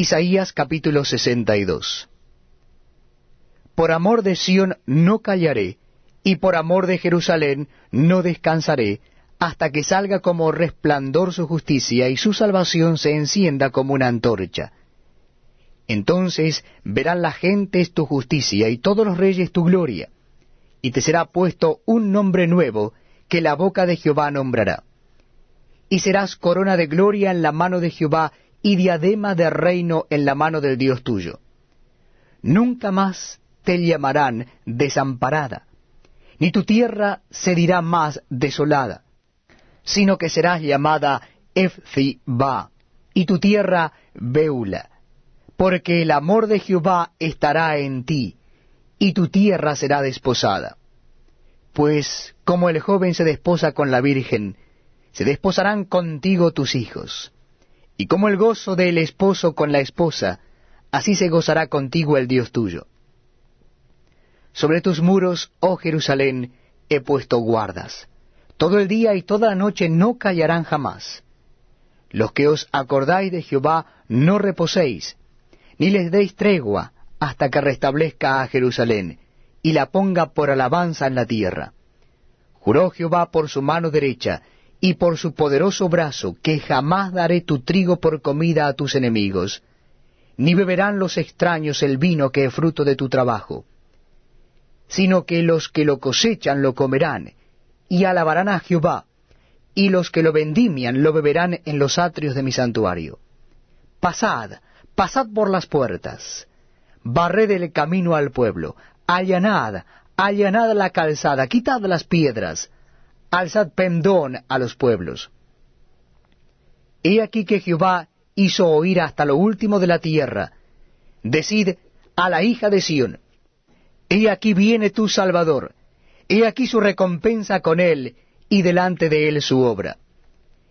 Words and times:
Isaías 0.00 0.54
capítulo 0.54 1.04
62 1.04 2.08
Por 3.74 3.92
amor 3.92 4.22
de 4.22 4.34
Sión 4.34 4.78
no 4.86 5.18
callaré, 5.18 5.76
y 6.22 6.36
por 6.36 6.56
amor 6.56 6.86
de 6.86 6.96
Jerusalén 6.96 7.68
no 7.90 8.22
descansaré, 8.22 9.02
hasta 9.38 9.68
que 9.68 9.84
salga 9.84 10.20
como 10.20 10.52
resplandor 10.52 11.34
su 11.34 11.46
justicia 11.46 12.08
y 12.08 12.16
su 12.16 12.32
salvación 12.32 12.96
se 12.96 13.14
encienda 13.14 13.68
como 13.68 13.92
una 13.92 14.08
antorcha. 14.08 14.72
Entonces 15.86 16.64
verán 16.82 17.20
las 17.20 17.36
gentes 17.36 17.92
tu 17.92 18.06
justicia 18.06 18.70
y 18.70 18.78
todos 18.78 19.06
los 19.06 19.18
reyes 19.18 19.52
tu 19.52 19.64
gloria, 19.64 20.08
y 20.80 20.92
te 20.92 21.02
será 21.02 21.26
puesto 21.26 21.80
un 21.84 22.10
nombre 22.10 22.46
nuevo 22.46 22.94
que 23.28 23.42
la 23.42 23.52
boca 23.52 23.84
de 23.84 23.96
Jehová 23.96 24.30
nombrará. 24.30 24.82
Y 25.90 25.98
serás 25.98 26.36
corona 26.36 26.78
de 26.78 26.86
gloria 26.86 27.32
en 27.32 27.42
la 27.42 27.52
mano 27.52 27.80
de 27.80 27.90
Jehová 27.90 28.32
y 28.62 28.76
diadema 28.76 29.34
de 29.34 29.50
reino 29.50 30.06
en 30.10 30.24
la 30.24 30.34
mano 30.34 30.60
del 30.60 30.76
Dios 30.76 31.02
tuyo. 31.02 31.40
Nunca 32.42 32.90
más 32.90 33.40
te 33.64 33.78
llamarán 33.84 34.46
desamparada, 34.64 35.66
ni 36.38 36.50
tu 36.50 36.64
tierra 36.64 37.22
se 37.30 37.54
dirá 37.54 37.82
más 37.82 38.22
desolada 38.30 39.04
sino 39.82 40.18
que 40.18 40.28
serás 40.28 40.62
llamada 40.62 41.22
Efziba, 41.54 42.70
y 43.12 43.24
tu 43.26 43.38
tierra 43.38 43.92
Beula, 44.14 44.88
porque 45.56 46.02
el 46.02 46.10
amor 46.10 46.46
de 46.46 46.60
Jehová 46.60 47.12
estará 47.18 47.76
en 47.78 48.04
ti, 48.04 48.36
y 48.98 49.12
tu 49.12 49.28
tierra 49.28 49.74
será 49.76 50.02
desposada. 50.02 50.76
Pues 51.72 52.34
como 52.44 52.68
el 52.68 52.80
joven 52.80 53.14
se 53.14 53.24
desposa 53.24 53.72
con 53.72 53.90
la 53.90 54.00
virgen, 54.00 54.56
se 55.12 55.24
desposarán 55.24 55.84
contigo 55.84 56.52
tus 56.52 56.74
hijos, 56.74 57.32
y 58.00 58.06
como 58.06 58.28
el 58.28 58.38
gozo 58.38 58.76
del 58.76 58.96
esposo 58.96 59.54
con 59.54 59.72
la 59.72 59.80
esposa, 59.80 60.40
así 60.90 61.14
se 61.14 61.28
gozará 61.28 61.66
contigo 61.66 62.16
el 62.16 62.28
Dios 62.28 62.50
tuyo. 62.50 62.86
Sobre 64.54 64.80
tus 64.80 65.02
muros, 65.02 65.52
oh 65.60 65.76
Jerusalén, 65.76 66.54
he 66.88 67.02
puesto 67.02 67.36
guardas 67.40 68.08
todo 68.56 68.78
el 68.78 68.88
día 68.88 69.14
y 69.14 69.22
toda 69.22 69.48
la 69.48 69.54
noche 69.54 69.90
no 69.90 70.16
callarán 70.16 70.64
jamás. 70.64 71.24
Los 72.10 72.32
que 72.32 72.48
os 72.48 72.68
acordáis 72.72 73.32
de 73.32 73.42
Jehová 73.42 73.86
no 74.08 74.38
reposéis, 74.38 75.18
ni 75.78 75.90
les 75.90 76.10
deis 76.10 76.34
tregua 76.34 76.92
hasta 77.18 77.50
que 77.50 77.60
restablezca 77.60 78.40
a 78.40 78.48
Jerusalén, 78.48 79.18
y 79.62 79.72
la 79.72 79.90
ponga 79.90 80.32
por 80.32 80.50
alabanza 80.50 81.06
en 81.06 81.16
la 81.16 81.26
tierra. 81.26 81.74
Juró 82.54 82.90
Jehová 82.90 83.30
por 83.30 83.50
su 83.50 83.60
mano 83.60 83.90
derecha, 83.90 84.42
y 84.80 84.94
por 84.94 85.18
su 85.18 85.34
poderoso 85.34 85.88
brazo, 85.88 86.36
que 86.42 86.58
jamás 86.58 87.12
daré 87.12 87.42
tu 87.42 87.60
trigo 87.60 88.00
por 88.00 88.22
comida 88.22 88.66
a 88.66 88.72
tus 88.72 88.94
enemigos, 88.94 89.62
ni 90.38 90.54
beberán 90.54 90.98
los 90.98 91.18
extraños 91.18 91.82
el 91.82 91.98
vino 91.98 92.30
que 92.30 92.46
es 92.46 92.54
fruto 92.54 92.82
de 92.82 92.96
tu 92.96 93.10
trabajo, 93.10 93.66
sino 94.88 95.24
que 95.24 95.42
los 95.42 95.68
que 95.68 95.84
lo 95.84 95.98
cosechan 95.98 96.62
lo 96.62 96.74
comerán, 96.74 97.32
y 97.88 98.04
alabarán 98.04 98.48
a 98.48 98.60
Jehová, 98.60 99.04
y 99.74 99.90
los 99.90 100.10
que 100.10 100.22
lo 100.22 100.32
vendimian 100.32 101.02
lo 101.02 101.12
beberán 101.12 101.60
en 101.64 101.78
los 101.78 101.98
atrios 101.98 102.34
de 102.34 102.42
mi 102.42 102.52
santuario. 102.52 103.18
Pasad, 104.00 104.52
pasad 104.94 105.26
por 105.34 105.50
las 105.50 105.66
puertas, 105.66 106.48
barred 107.02 107.50
el 107.50 107.70
camino 107.70 108.14
al 108.14 108.30
pueblo, 108.30 108.76
allanad, 109.06 109.82
allanad 110.16 110.72
la 110.72 110.88
calzada, 110.90 111.46
quitad 111.46 111.80
las 111.82 112.04
piedras, 112.04 112.70
alzad 113.30 113.72
pendón 113.74 114.38
a 114.48 114.58
los 114.58 114.74
pueblos. 114.74 115.30
He 117.02 117.22
aquí 117.22 117.44
que 117.44 117.60
Jehová 117.60 118.08
hizo 118.34 118.68
oír 118.68 119.00
hasta 119.00 119.24
lo 119.24 119.36
último 119.36 119.78
de 119.78 119.86
la 119.86 119.98
tierra. 119.98 120.52
Decid 121.22 121.76
a 122.16 122.28
la 122.28 122.42
hija 122.42 122.70
de 122.70 122.80
Sión, 122.80 123.20
He 124.08 124.28
aquí 124.28 124.54
viene 124.54 124.90
tu 124.90 125.08
Salvador, 125.08 125.74
He 126.28 126.46
aquí 126.46 126.66
su 126.66 126.80
recompensa 126.80 127.60
con 127.60 127.80
él, 127.80 128.16
y 128.48 128.62
delante 128.62 129.08
de 129.08 129.28
él 129.28 129.40
su 129.42 129.60
obra. 129.60 129.96